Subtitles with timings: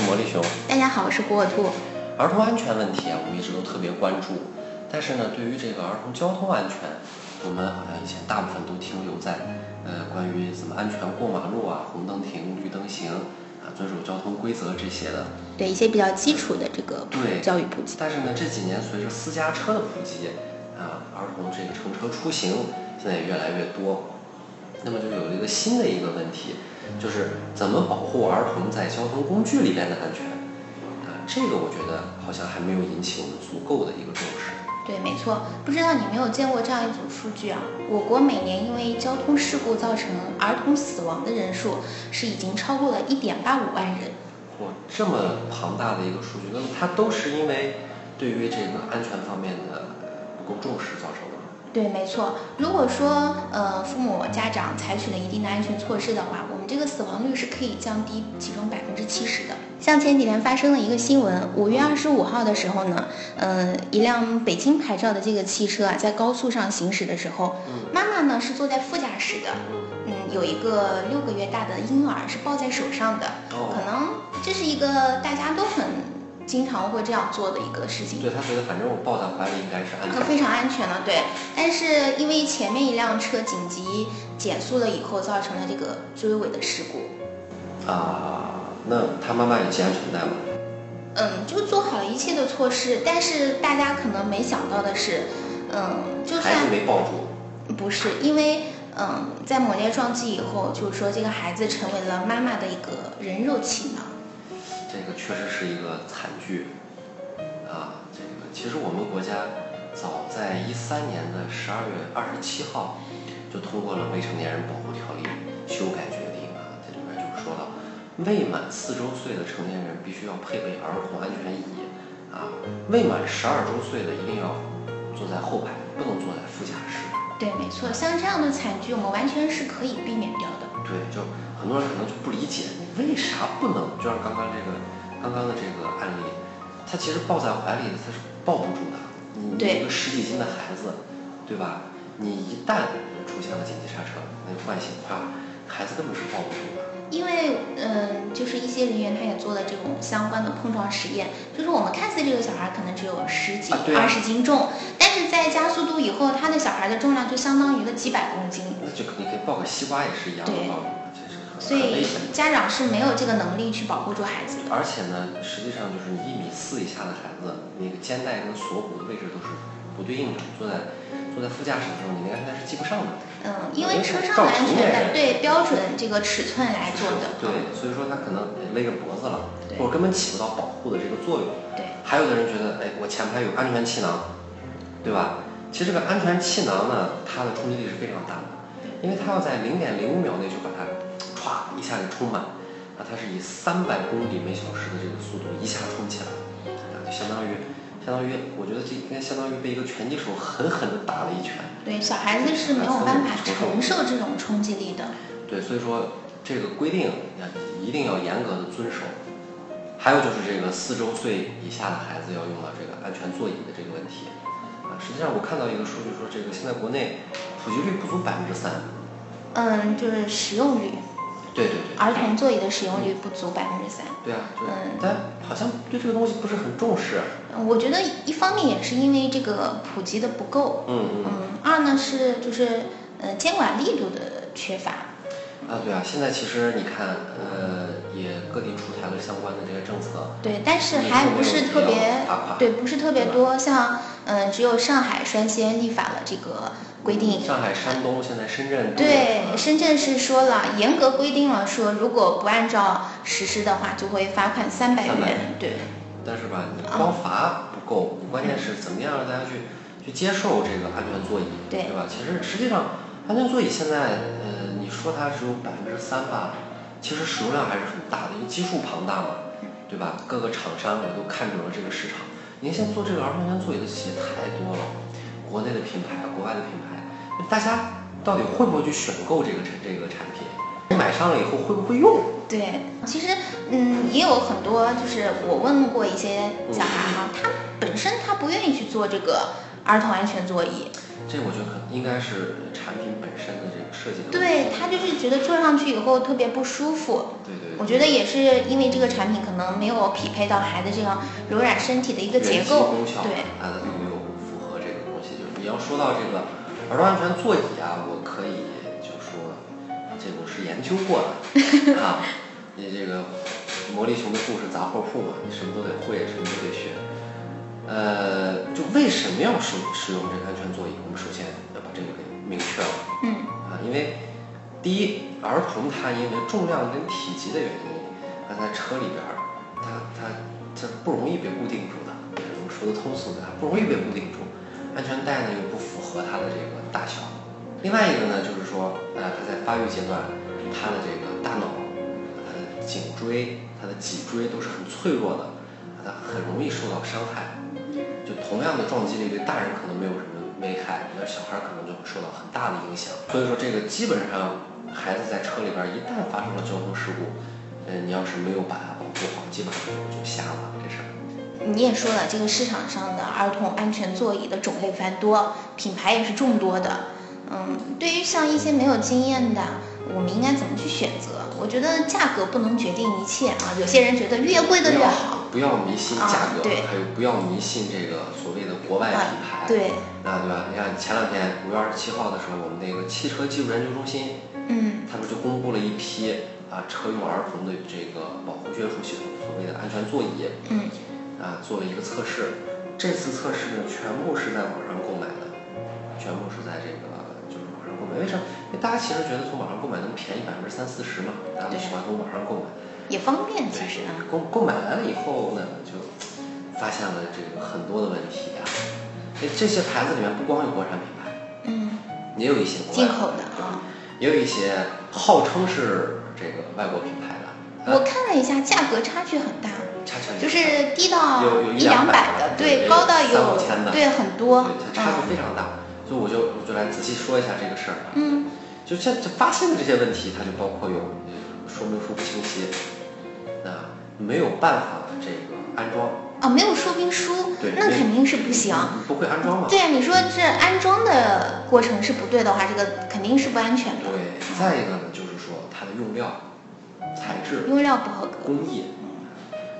[0.00, 0.42] 是魔力熊。
[0.66, 1.68] 大家好，我是火火兔。
[2.16, 4.28] 儿童安全问题啊，我们一直都特别关注。
[4.90, 6.88] 但是呢，对于这个儿童交通安全，
[7.44, 13.12] 我们好像以前大部分都停留在呃关于怎么安全过马路啊、红灯停、绿灯行
[13.60, 15.26] 啊、遵守交通规则这些的。
[15.58, 17.96] 对一些比较基础的这个对教育普及。
[17.98, 20.32] 但是呢，这几年随着私家车的普及
[20.80, 24.16] 啊，儿童这个乘车出行现在也越来越多。
[24.84, 26.56] 那么就有了一个新的一个问题，
[26.98, 30.26] 就是怎么保护儿童在交通工具里边的安全
[31.06, 31.20] 啊？
[31.26, 34.52] 这个我觉得好像还没有引起我们足够的一个重视。
[34.86, 35.42] 对，没错。
[35.64, 37.60] 不知道你没有见过这样一组数据啊？
[37.88, 41.76] 我国每年因为交通事故造成儿童死亡的人数
[42.10, 44.10] 是已经超过了一点八五万人。
[44.60, 47.76] 哇，这么庞大的一个数据，那么它都是因为
[48.18, 49.92] 对于这个安全方面的
[50.38, 51.29] 不够重视造成？
[51.72, 52.34] 对，没错。
[52.58, 59.54] 如果说呃父母家长采取了一定的安全措施的话，我们这个死亡率是可以降低其中百分之七十的。
[59.78, 63.04] 像前几天发生了一个新闻，五月二十五号的时候呢，
[63.38, 67.54] 呃，一辆北京牌照的这个汽车啊，在高速上行驶的时候，
[67.92, 69.50] 妈妈呢是坐在副驾驶的，
[70.06, 74.08] 嗯，有一个六个月大的婴儿是抱在手上的，哦可能
[74.42, 75.84] 这是一个大家都很
[76.50, 78.20] 经常会这样做的一个事情。
[78.20, 80.26] 对他觉得反正我抱在怀里应该是安全的。
[80.26, 81.22] 非常安全的，对。
[81.54, 87.88] 但是因为前面一辆车紧急减速了以后，造成了这个追尾的事故。
[87.88, 90.32] 啊，那他妈妈也系安全带吗？
[91.14, 95.28] 嗯，就做好了一切的措施，但是大家可能没想到的是，
[95.72, 97.74] 嗯，就孩子算没抱住。
[97.74, 98.64] 不是因为，
[98.98, 104.02] 嗯，在猛烈撞击以后，就是说这个孩子成为了妈妈的一个人肉气囊。
[104.90, 106.66] 这个确实是一个惨剧
[107.70, 108.02] 啊！
[108.10, 109.46] 这个其实我们国家
[109.94, 112.98] 早在一三年的十二月二十七号
[113.54, 115.22] 就通过了《未成年人保护条例》
[115.70, 117.70] 修改决定啊，这里面就说到，
[118.26, 121.86] 未满四周岁的成年人必须要配备儿童安全椅
[122.34, 122.50] 啊，
[122.90, 124.58] 未满十二周岁的一定要
[125.14, 127.06] 坐在后排，不能坐在副驾驶。
[127.38, 130.66] 对，没错，像这样的惨剧，我们完全是可以避免掉的。
[130.82, 131.22] 对，就
[131.62, 133.96] 很多人可能就不理解，你为啥不能？
[133.98, 134.76] 就像刚刚这个，
[135.22, 136.22] 刚刚的这个案例，
[136.90, 138.98] 他其实抱在怀里，他是抱不住的。
[139.34, 140.94] 你一个十几斤的孩子，
[141.46, 141.82] 对吧？
[142.18, 142.92] 你一旦
[143.26, 145.16] 出现了紧急刹车，那个唤醒，啪，
[145.66, 146.84] 孩子根本是抱不住的。
[147.10, 160.99] 因为，嗯，就是一些人员他也做了这种相关的碰撞实验，就是我们看似这个小孩可能只有十几、二十斤重，但是在加速度以后，他的小孩的重量就相当于了几百公斤，那就你可以抱个西瓜也是一样的对抱住的，这是很
[161.70, 162.06] 所以。
[162.32, 164.74] 家长是没有这个能力去保护住孩子的。
[164.74, 169.54] 而且呢，实际上就是你一米四以下的孩子，那个肩带跟锁骨的位置都是
[169.96, 170.40] 不对应的。
[170.58, 170.94] 坐在
[171.34, 173.22] 坐在副驾驶的时候，你那个安全带是系不上的。
[173.42, 177.38] 嗯，因为车上的安全带对标准这个尺寸来做的。
[177.40, 181.48] 对，所以说他可能勒着脖子了，或者根本起不到保护的这个作用。
[181.76, 184.36] 对还有的人觉得，哎，我前排有安全气囊，
[185.02, 185.46] 对吧？
[185.72, 188.60] 其实这个安全气囊呢，它的冲击力是非常大的，
[189.02, 190.99] 因为它要在零点零五秒内就把它歘
[191.80, 192.42] 一下就充满，
[192.94, 196.28] 啊，它是以三百公里每小时的这个速度一下冲起来，
[196.68, 197.56] 啊，就相当于
[198.04, 201.56] 相当于，我觉得这应该相当于被一个拳击手狠狠地打了一拳。
[201.84, 205.08] 对，小孩子是没有办法承受这种冲击力的。
[205.48, 207.08] 对，所以说这个规定
[207.40, 207.46] 要
[207.80, 209.08] 一定要严格的遵守。
[209.98, 214.32] 还有就是这个四周岁以下的孩子要用到这个安全座椅的这个问题
[214.84, 214.96] 啊。
[214.96, 217.28] 实际上我看到一个数据说，这个现在国内
[217.62, 218.80] 普及率不足百分之三。
[219.52, 220.92] 嗯，就是使用率，
[221.60, 221.96] 对对对。
[221.98, 224.06] 儿童座椅的使用率不足百分之三。
[224.24, 224.98] 对啊，对嗯。
[225.00, 225.16] 但
[225.46, 227.20] 好像对这个东西不是很重视。
[227.54, 231.24] 嗯我觉得一方面也是因为这个普及的不够，嗯嗯。
[231.26, 231.32] 嗯，
[231.62, 232.86] 二呢是就是
[233.20, 234.92] 呃监管力度的缺乏。
[235.68, 237.06] 啊，对啊，现在其实你看，
[237.38, 240.32] 呃，也各地出台了相关的这些政策。
[240.42, 242.26] 对，但是还不是特别，
[242.58, 243.56] 对，不是特别多。
[243.56, 246.72] 像，嗯、只有上海率先立法了这个
[247.02, 247.42] 规定。
[247.42, 248.94] 上海、山东，现在深圳。
[248.94, 255.54] 对，深圳是说了，严格规定了，说如果不按照实施的话，就会罚款三百元。
[255.58, 255.76] 对。
[256.22, 259.64] 但是吧，你光罚不够，你关键是怎么样让大家去
[260.04, 262.04] 去接受这个安全座椅，对对吧？
[262.06, 266.52] 其实实际上，安全座椅现在，呃，你说它只有百分之三吧，
[267.00, 269.56] 其实使用量还是很大的，因为基数庞大嘛，
[269.88, 270.18] 对吧？
[270.26, 272.18] 各个厂商也都看准了这个市场。
[272.62, 274.82] 您现在做这个儿童安全座椅的企业太多了，
[275.50, 277.00] 国内的品牌，国外的品牌，
[277.48, 280.44] 大家到底会不会去选购这个产这个产品？
[280.98, 282.20] 买上了以后会不会用？
[282.46, 283.28] 对，其实
[283.70, 287.48] 嗯，也有很多，就是我问过一些小孩哈，他
[287.80, 289.54] 本身他不愿意去做这个
[289.86, 290.90] 儿童安全座椅，
[291.28, 294.30] 这我觉得可应该是产品本身的这个设计的。
[294.30, 297.36] 对他就是觉得坐上去以后特别不舒服。
[297.44, 297.78] 对对。
[297.78, 298.38] 我觉得也是
[298.68, 305.38] 因为这个产品可能没有匹配到孩子这样柔软身体的一个结构，对，它的没有符合这个东西。
[305.38, 306.44] 就是你要说到这个
[306.90, 308.68] 儿童安全座椅啊，我可以
[309.00, 309.56] 就说
[310.18, 312.20] 这个我是研究过的 啊。
[312.76, 313.24] 你这个
[313.94, 316.96] 魔力熊的故事杂货铺嘛，你什么都得会，什么都得学。
[317.90, 320.94] 呃，就为什么要使使用这个安全座椅？
[321.02, 321.42] 我们首先
[321.74, 322.88] 要把这个给明确了。
[323.26, 323.42] 嗯。
[323.66, 324.14] 啊，因为
[324.80, 327.90] 第一，儿童他因为重量跟体积的原因，
[328.46, 329.18] 他在车里边，
[329.82, 330.30] 他他
[330.78, 332.14] 他不容易被固定住的。
[332.38, 334.46] 我们说的通俗点，不容易被固定住。
[334.94, 337.26] 安全带呢又不符合他的这个大小。
[337.82, 340.30] 另外一个呢，就是说，呃，他在发育阶段，
[340.70, 341.74] 他的这个大脑。
[342.46, 345.50] 他的颈椎、他的脊椎都是很脆弱的，
[346.04, 347.58] 他很容易受到伤害。
[348.36, 353.12] 同样的撞击力，对大人可能没有什么危害，那小孩可能就会受到很大的影响。
[353.32, 354.60] 所以说，这个基本上
[354.92, 357.32] 孩子在车里边一旦发生了交通事故，
[357.88, 361.08] 嗯，你要是没有把它保护好，基本上就瞎了这事儿。
[361.64, 366.90] 你也说了，这个市场上的儿童安全座椅的种类繁多，品牌也是众多的。
[367.50, 369.60] 嗯，对于像一些没有经验的，
[370.14, 371.44] 我们应该怎么去选择？
[371.60, 373.76] 我觉得价格不能决定一切啊！
[373.78, 379.92] 有些人觉得越贵的越好，不要迷信价格，对，还有不要迷信这个所谓的国外品牌，对，
[380.24, 380.72] 那，对吧？
[380.72, 390.88] 你看前两天五月二十七号的时候，我们那个汽车技术研究中心，嗯，他们就公布了一批啊车用儿童的这个保护约束系统，所谓的安全座椅，嗯，
[391.36, 392.64] 啊，做了一个测试。
[392.96, 395.52] 这次测试呢，全部是在网上购买的，
[396.16, 398.20] 全部是在这个就是网上购买。
[398.20, 398.44] 为什么？
[398.70, 402.70] 因为大家其实觉得从网上购买能便宜百分之三四十嘛，大家都喜欢从网上购买，
[403.08, 403.66] 也方便。
[403.70, 405.98] 其实购购买完了以后呢，就
[406.78, 408.62] 发现了这个很多的问题啊。
[409.40, 411.32] 这这些牌子里面不光有国产品牌，
[411.64, 411.98] 嗯，
[412.36, 413.82] 也有一些进口的啊，
[414.20, 417.50] 也有一些号称是这个外国品牌的。
[417.92, 419.70] 我看了一下，价格差距很大，
[420.04, 421.42] 差就是低到
[421.72, 423.56] 一两百的，对，高到有
[423.90, 425.80] 对很多，它差距非常大。
[426.06, 428.46] 所以我就我就来仔细说一下这个事儿啊，嗯，
[428.90, 431.14] 就像就发现的这些问题，它就包括有
[431.68, 432.66] 说明书不清晰，
[433.64, 436.10] 啊，没有办法这个安装
[436.40, 438.74] 啊，没有说明书，对，那肯定是不行，
[439.06, 439.68] 不会安装嘛？
[439.70, 444.10] 对啊，你说这安装的过程是不对的话，这个肯定是不安全的。
[444.10, 446.40] 对，再一个呢，就是说它的用料、
[447.14, 448.86] 材质、用料不合格，工艺，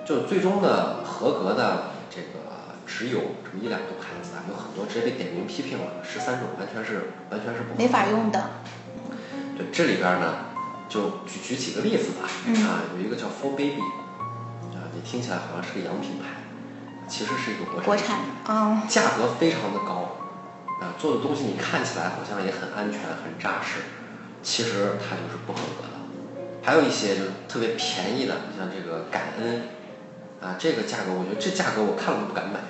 [0.06, 4.30] 就最终的合格的这个只有这么一两个牌子。
[4.48, 8.50] 有很多直接被点名批评了，十三种完全是完全是不没法用的。
[9.60, 10.36] 对，这里边呢，
[10.88, 12.26] 就举举几个例子吧。
[12.66, 13.82] 啊，有一个叫 For Baby，
[14.72, 16.40] 啊，你听起来好像是个洋品牌，
[17.06, 17.84] 其实是一个国产。
[17.84, 18.82] 国产啊。
[18.88, 20.16] 价格非常的高，
[20.80, 23.80] 啊，做的东西你看起来好像也很安全很扎实，
[24.42, 26.00] 其实它就是不合格的。
[26.62, 29.68] 还有一些就是特别便宜的，像这个感恩，
[30.40, 32.60] 啊，这个价格我觉得这价格我看了都不敢买。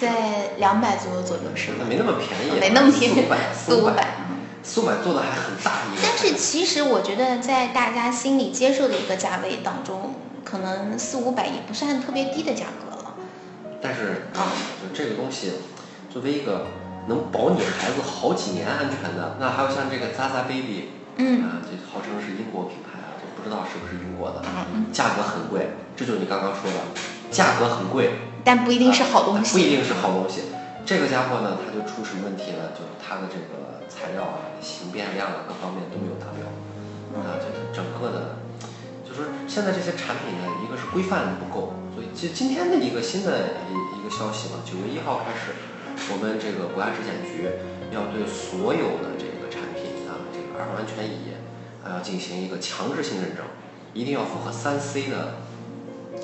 [0.00, 1.84] 在两百左右左右是吧？
[1.88, 4.16] 没那么便宜，没那么便宜，四五百，四五百
[4.62, 4.84] 做
[5.14, 6.02] 的还很大一个。
[6.02, 10.14] 但是其实我觉得，在大家心里接受的一个价位当中，
[10.44, 13.14] 可能四五百也不算特别低的价格了。
[13.82, 14.52] 但是啊，
[14.82, 15.52] 就这个东西，
[16.12, 16.66] 作为一个
[17.08, 24.42] 能保你孩子好几年安全的，那还有像这个 Zaza Baby，嗯，啊，这号称是英国品牌啊，就不知道是不是英国的，
[24.92, 26.78] 价格很贵，这就是你刚刚说的，
[27.30, 28.10] 价格很贵。
[28.42, 30.42] 但不一定是好东西，不一定是好东西。
[30.86, 32.74] 这个家伙呢，它就出什么问题呢？
[32.74, 36.42] 就是它的这个材料啊、形变量啊，各方面都没有达标。
[37.14, 38.36] 啊，这个整个的，
[39.06, 45.54] 就是现在这些产品呢，一个是规范不够，所以今今天的一个新的一一个消息嘛，九月一号开始，
[46.10, 47.46] 我们这个国家质检局
[47.94, 51.34] 要对所有的这个产品啊，这个儿童安全椅
[51.84, 53.46] 啊，要进行一个强制性认证，
[53.94, 55.38] 一定要符合三 C 的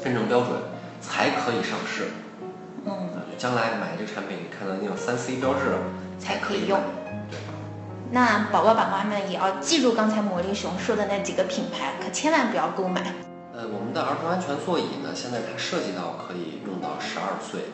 [0.03, 0.75] 认证标准。
[0.99, 2.26] 才可以上市，嗯，
[3.39, 5.77] 将来买这个产品，看到那种三 C 标志，
[6.19, 6.81] 才可以用。
[7.31, 7.39] 对，
[8.11, 13.15] 那宝宝宝妈们也要记住刚才魔力熊说的那几个品牌，可千万不要购买。
[13.53, 17.73] 呃，我们的儿童安全座椅呢，现在它涉及到可以用到十二岁。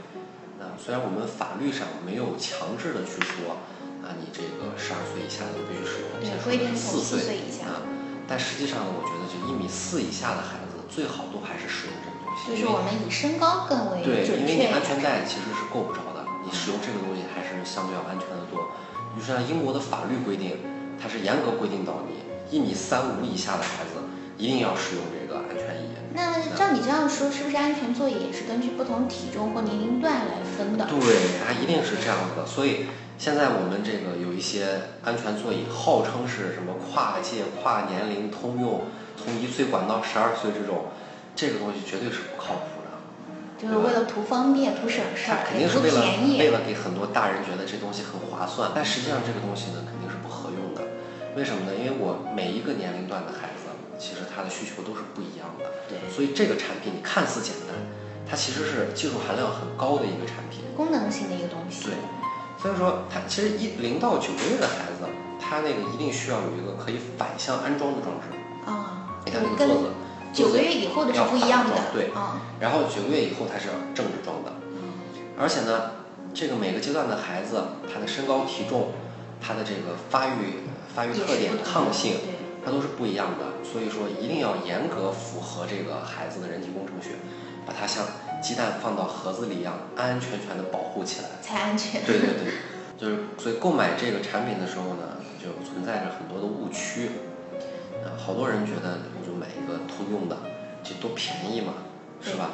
[0.58, 3.58] 那，虽然我们法律上没有强制的去说，
[4.02, 7.66] 啊，你这个十二岁以下的必须使用，对，规定四岁以下。
[7.66, 7.82] 啊，
[8.26, 10.61] 但实际上呢，我觉得就一米四以下的孩子，
[10.94, 12.52] 最好都还是使用这个东西。
[12.52, 18.70] 就是我们以身高更为对，因为你安全带其实是够不着的，你使用这个东西还是相对要安全的多。
[19.16, 20.60] 就像英国的法律规定，
[21.00, 22.20] 它是严格规定到你
[22.52, 24.00] 一米三五以下的孩子，
[24.36, 25.88] 一定要使用这个安全椅。
[26.14, 30.84] 那照你这样说，是不是安全座椅也是根据不同体重或年龄段来分的？
[30.84, 31.00] 对，
[31.44, 32.46] 它一定是这样子的。
[32.46, 38.82] 所以现在我们这个有一些安全座椅，号称是什么跨界、跨年龄通用，
[39.16, 40.86] 从一岁管到十二岁这种，
[41.34, 42.90] 这个东西绝对是不靠谱的。
[43.58, 46.38] 就是为了图方便、图省事儿，肯定是图为了便宜。
[46.38, 50.82] 为了给很多大人觉得这东西很划算，但实际上这个东西呢肯定是不合用的。
[51.36, 51.72] 为什么呢？
[51.78, 55.64] 因为我每一个年龄段的孩子，其实他的需求都是不一样的。
[55.88, 57.72] 对，所以这个产品你看似简单，
[58.28, 60.60] 它其实是技术含量很高的一个产品。
[60.76, 61.86] 功能性的一个东西。
[61.86, 61.94] 对，
[62.60, 65.06] 所以说它其实一零到九个月的孩子，
[65.40, 68.26] 他那个一定需要有一个可以反向安装的装置。
[68.66, 69.88] 啊，你看就跟这个桌子，
[70.32, 71.76] 九个月以后的是不一样的。
[71.92, 74.52] 对嗯，然后九个月以后它是正着装的，
[75.38, 75.92] 而且呢，
[76.32, 77.62] 这个每个阶段的孩子，
[77.92, 78.92] 他的身高体重，
[79.40, 80.64] 他的这个发育
[80.94, 83.52] 发育特点抗性，对，它都是不一样的。
[83.64, 87.16] 所以说一定要严格符合这个孩子的人体工程学，
[87.66, 88.04] 把它像
[88.42, 91.28] 鸡蛋放到盒子里一样，安安全全的保护起来。
[91.40, 92.02] 才安全。
[92.04, 92.52] 对对对，
[92.98, 97.10] 就是所以购买这个产品的时候呢，就存在着很多的误区。
[98.04, 100.36] 啊，好多人觉得我就买一个通用的，
[100.82, 101.74] 这多便宜嘛，
[102.20, 102.50] 是吧？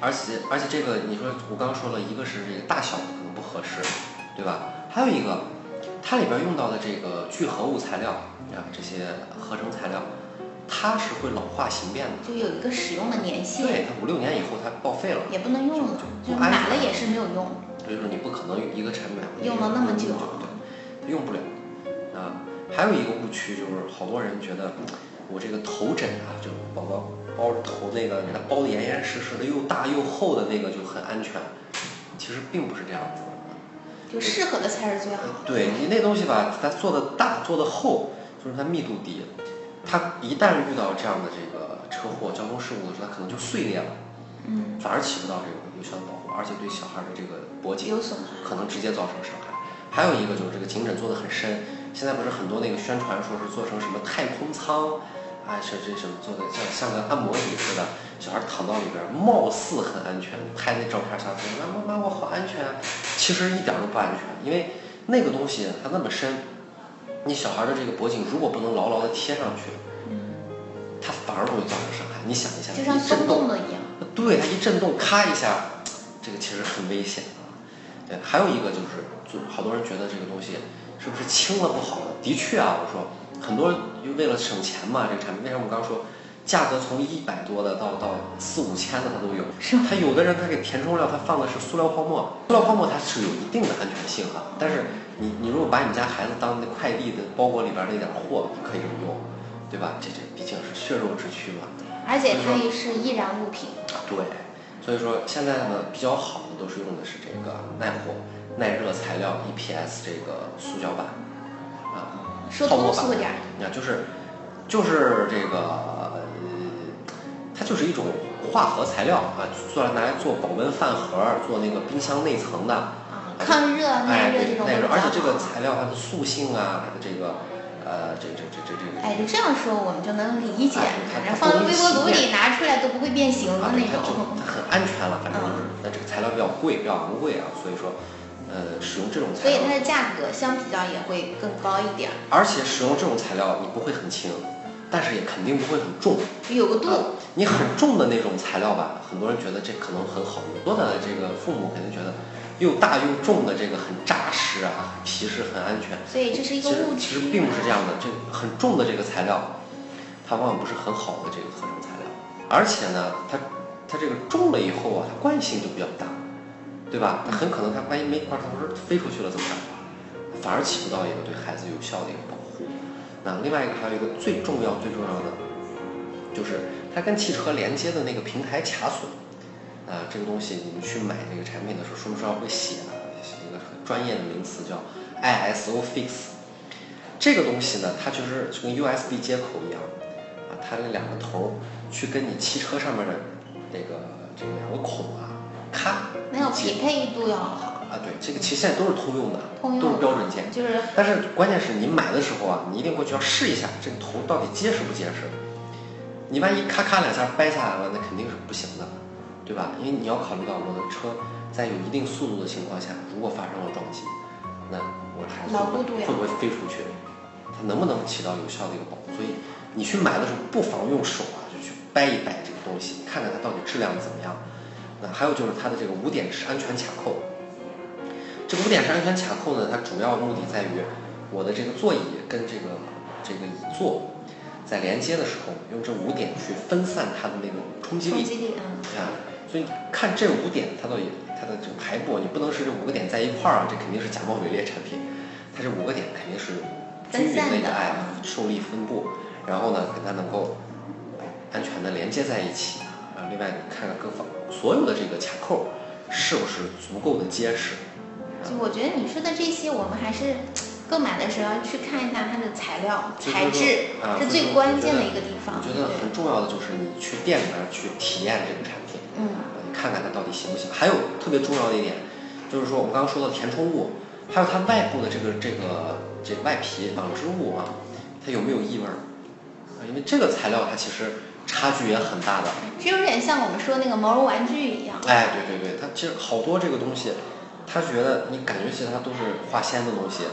[0.00, 3.80] 而且而且这个你说我刚刚说了一个是这个大小可能不合适，
[4.36, 4.84] 对吧？
[4.90, 5.44] 还有一个，
[6.02, 8.10] 它里边用到的这个聚合物材料
[8.52, 9.06] 啊，这些
[9.38, 10.02] 合成材料，
[10.68, 12.12] 它是会老化形变的。
[12.26, 15.22] 就有一个使用的年限，对，它五六年以后它报废了。
[15.30, 17.46] 也不能用了，就买了也是没有用。
[17.82, 20.08] 所以说你不可能一个产品用了那么久
[21.00, 21.55] 对，用不了啊。
[22.74, 24.72] 还有一个误区就是，好多人觉得
[25.28, 31.40] 我这个头枕啊，就宝宝包着头那个，给它包的严严实实的，又大又厚的那个就很安全。
[32.18, 33.28] 其实并不是这样子的。
[34.12, 35.28] 就适合的才是最好的。
[35.44, 38.10] 对你那东西吧，它做的大做的厚，
[38.42, 39.22] 就是它密度低，
[39.84, 43.86] 它一旦遇到这样的这个车祸、交通事故的时候，它可能就碎裂了，
[44.46, 48.42] 嗯，反而起不到这个有效的保护，而且对小孩的这个脖颈有损害。
[48.44, 49.52] 可能直接造成伤害。
[49.90, 51.64] 还有一个就是这个颈枕做的很深，
[51.96, 55.00] 现在不是很多那个宣传说是做成什么太空舱，
[55.48, 57.88] 啊，是这什么做的像像个按摩椅似的，
[58.20, 62.76] 小孩躺到里边，貌似很安全，拍那照片下说妈妈妈我好安全啊，
[63.16, 64.76] 其实一点都不安全，因为
[65.06, 66.36] 那个东西它那么深，
[67.24, 69.72] 你小孩的这个脖颈如果不能牢牢的贴上去，
[70.10, 70.36] 嗯，
[71.00, 72.20] 它反而容易造成伤害。
[72.26, 73.80] 你想一下，就像震动一样。
[74.14, 75.80] 对，它一震动，咔一下，
[76.20, 77.56] 这个其实很危险啊。
[78.06, 80.58] 对，还有一个就是，就是好多人觉得这个东西
[81.06, 82.06] 是不是轻了不好呢？
[82.20, 83.06] 的确啊，我说
[83.40, 83.72] 很多
[84.02, 86.02] 就为了省钱嘛，这个产品为什么我刚说
[86.44, 89.44] 价格从一百多的到到四五千的它都有？
[89.60, 94.86] 是吗它有的人他给填充料，他放的是塑料泡沫，塑料泡沫它是有一定的安全性啊，但是
[95.18, 99.14] 你你如果把你家孩子当那快递的包裹里边那点货，你可以用，
[99.70, 100.02] 对吧？
[100.02, 101.70] 这这毕竟是血肉之躯嘛。
[102.04, 103.70] 而且它也是易燃物品。
[104.10, 104.18] 对，
[104.84, 108.14] 所以说现在呢比较好的都是用的是这个耐火、
[108.56, 111.06] 耐热材料 EPS 这个塑胶板
[111.94, 113.04] 啊，说泡沫板
[113.58, 114.06] 你看就是
[114.68, 116.20] 就是这个呃，
[117.56, 118.06] 它就是一种
[118.52, 122.74] 化合材料啊，做来拿来做保温饭盒、做那个冰箱内层的。
[122.74, 127.36] 啊，抗热、耐哎，热这对，耐热，而且这个材料它的塑性啊，它的这个
[127.84, 129.06] 呃，这这这这这个。
[129.06, 130.80] 哎，就这样说我们就能理解，
[131.12, 134.34] 反正放微波炉里拿出来都不会变形的啊，那种。
[134.40, 137.92] 它很安全了，反正就是嗯，那这个材料比较贵，比较昂贵啊，所以说，
[138.48, 144.30] 呃，使用这种材料，所以它的价格相比较也会更高一点，而且使用这种材料你不会很轻，
[144.90, 146.18] 但是也肯定不会很重。
[146.50, 146.88] 有个度。
[146.90, 146.98] 啊
[147.38, 152.14] 你很重的那种材料吧，很多人觉得这可能很好用，多的这个父母肯定觉得
[152.58, 155.98] 又大又重的这个很扎实啊，很皮实，很安全。
[156.10, 157.00] 所以这是一个误区。
[157.00, 159.60] 其实并不是这样的，这很重的这个材料，
[160.26, 162.08] 它往往不是很好的这个合成材料，
[162.48, 163.36] 而且呢，它
[163.86, 166.06] 它这个重了以后啊，它惯性就比较大，
[166.96, 167.24] 对吧？
[167.28, 170.40] 那很可能它万一没一块头儿飞出去了怎么办？
[170.40, 172.64] 反而起不到一个对孩子有效的一个保护。
[173.22, 175.28] 那另外一个还有一个最重要最重要的，
[176.32, 179.12] 就是它跟汽车连接的那个平台卡榫。
[179.84, 182.96] 啊，这个东西你们去买这个产品的时候，说明书上会写啊，
[183.44, 184.80] 一个很专业的名词叫
[185.20, 186.32] ISO fix。
[187.20, 189.82] 这个东西呢，它就是就跟 USB 接口一样，
[190.48, 191.48] 啊，它那两个头儿
[191.92, 193.12] 去跟你汽车上面的
[193.70, 194.00] 这个
[194.34, 195.45] 这个两个孔啊，
[195.76, 200.50] 咔，没有匹配度要好，啊，对，这个其实现在都是通用的，通用都是标准件。
[200.50, 205.28] 就是但是关键是你买的时候啊，你一定过去要试一下这个头到底结实不结实。
[206.28, 208.88] 你万一咔咔两下掰下来了，那肯定是不行的，
[209.44, 209.70] 对吧？
[209.78, 211.14] 因为你要考虑到我的车
[211.52, 214.00] 在有一定速度的情况下，如果发生了撞击，
[214.72, 214.78] 那
[215.14, 216.82] 我的孩子会不会飞出去？
[217.54, 219.14] 它能不能起到有效的一个保护？
[219.14, 219.38] 所以
[219.74, 224.34] 你去买的时候不妨用手啊就去掰一掰这个东西，看看它到底质量怎么样。
[225.02, 227.16] 那还有就是它的这个五点式安全卡扣，
[228.48, 230.80] 这个五点式安全卡扣呢，它主要目的在于
[231.30, 231.98] 我的这个座椅
[232.28, 232.78] 跟这个
[233.22, 234.10] 这个椅座
[234.64, 238.24] 在连接的时候，用这五点去分散它的那个冲击力。
[238.24, 238.80] 冲击力，嗯。
[238.98, 239.12] 啊，
[239.50, 241.04] 所以看这五点它到底
[241.38, 244.98] 它的这个排布，你不能是这五个点在一块儿啊，这肯定是假冒伪劣产品。
[245.54, 246.62] 它这五个点肯定是
[247.12, 249.06] 均匀的一个哎受力分布，
[249.46, 250.56] 然后呢，跟它能够
[251.52, 252.80] 安全的连接在一起。
[253.16, 255.68] 啊，另外你看看各方所有的这个卡扣
[256.10, 257.74] 是不是足够的结实？
[258.44, 260.36] 就我觉得你说的这些，我们还是
[260.88, 265.58] 购买的时候要去看一下它的材料材质，是最关键的一个地方。
[265.58, 269.28] 我觉得很重要的就是你去店里面去体验这个产品，嗯，
[269.66, 270.70] 你看看它到底行不行。
[270.70, 271.96] 还有特别重要的一点，
[272.52, 273.90] 就是说我们刚刚说的填充物，
[274.32, 277.74] 还有它外部的这个这个这个外皮纺织物啊，
[278.24, 278.84] 它有没有异味
[279.88, 281.25] 因为这个材料它其实。
[281.46, 282.48] 差距也很大的，
[282.78, 284.96] 这有点像我们说那个毛绒玩具一样。
[285.06, 287.12] 哎，对对对，它其实好多这个东西，
[287.66, 290.24] 他觉得你感觉其实它都是化纤的东西，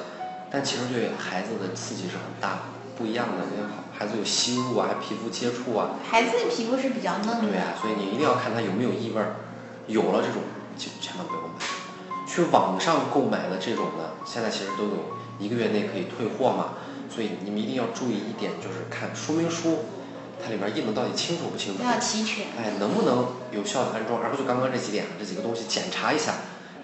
[0.51, 2.63] 但其实对孩子的刺激是很大，
[2.97, 3.45] 不一样的。
[3.55, 5.91] 因为孩子有吸入啊，皮肤接触啊。
[6.03, 7.47] 孩子的皮肤是比较嫩的。
[7.47, 9.35] 对啊，所以你一定要看它有没有异味儿，
[9.87, 10.41] 有了这种
[10.75, 11.63] 就千万不要买。
[12.27, 16.73] 去网上购买的这种呢，现在其实都有一个月内可以退货嘛，
[17.13, 19.85] 所以你们一定要注意一点，就是看说明书。
[20.43, 21.83] 它里边印的到底清楚不清楚？
[21.83, 22.45] 要齐全。
[22.57, 24.21] 哎，能不能有效的安装？
[24.21, 26.35] 而不就刚刚这几点，这几个东西检查一下，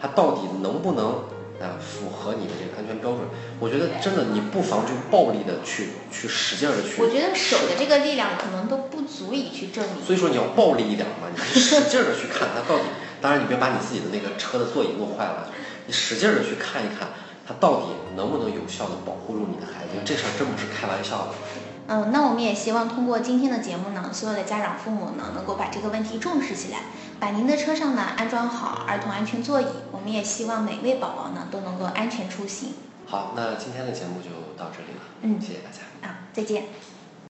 [0.02, 1.28] 它到底能不能
[1.60, 3.28] 啊符合你的这个安全标准？
[3.60, 7.02] 我觉得真的，你不妨就暴力的去去使劲的去。
[7.02, 10.06] 我觉得手的这个力量可能都不足以去证明。
[10.06, 12.86] 所以说你要暴力一点嘛，你使劲的去看它到底。
[13.22, 15.52] 当然你别把你自己的那个车的座椅弄坏了，
[15.86, 17.10] 你使劲的去看一看，
[17.46, 20.00] 它到底能不能有效的保护住你的孩子？
[20.06, 21.34] 这事儿真不是开玩笑的。
[21.90, 26.82] 嗯，那我们也希望通过今天的节目呢，所有的家长父母呢，能够把这个问题重视起来，
[27.20, 29.66] 把您的车上呢安装好儿童安全座椅。
[29.92, 32.74] 我们也希望每位宝宝呢都能够安全出行。
[33.08, 35.02] 好，那今天的节目就到这里了。
[35.22, 36.08] 嗯，谢谢大家。
[36.08, 36.66] 啊，再见。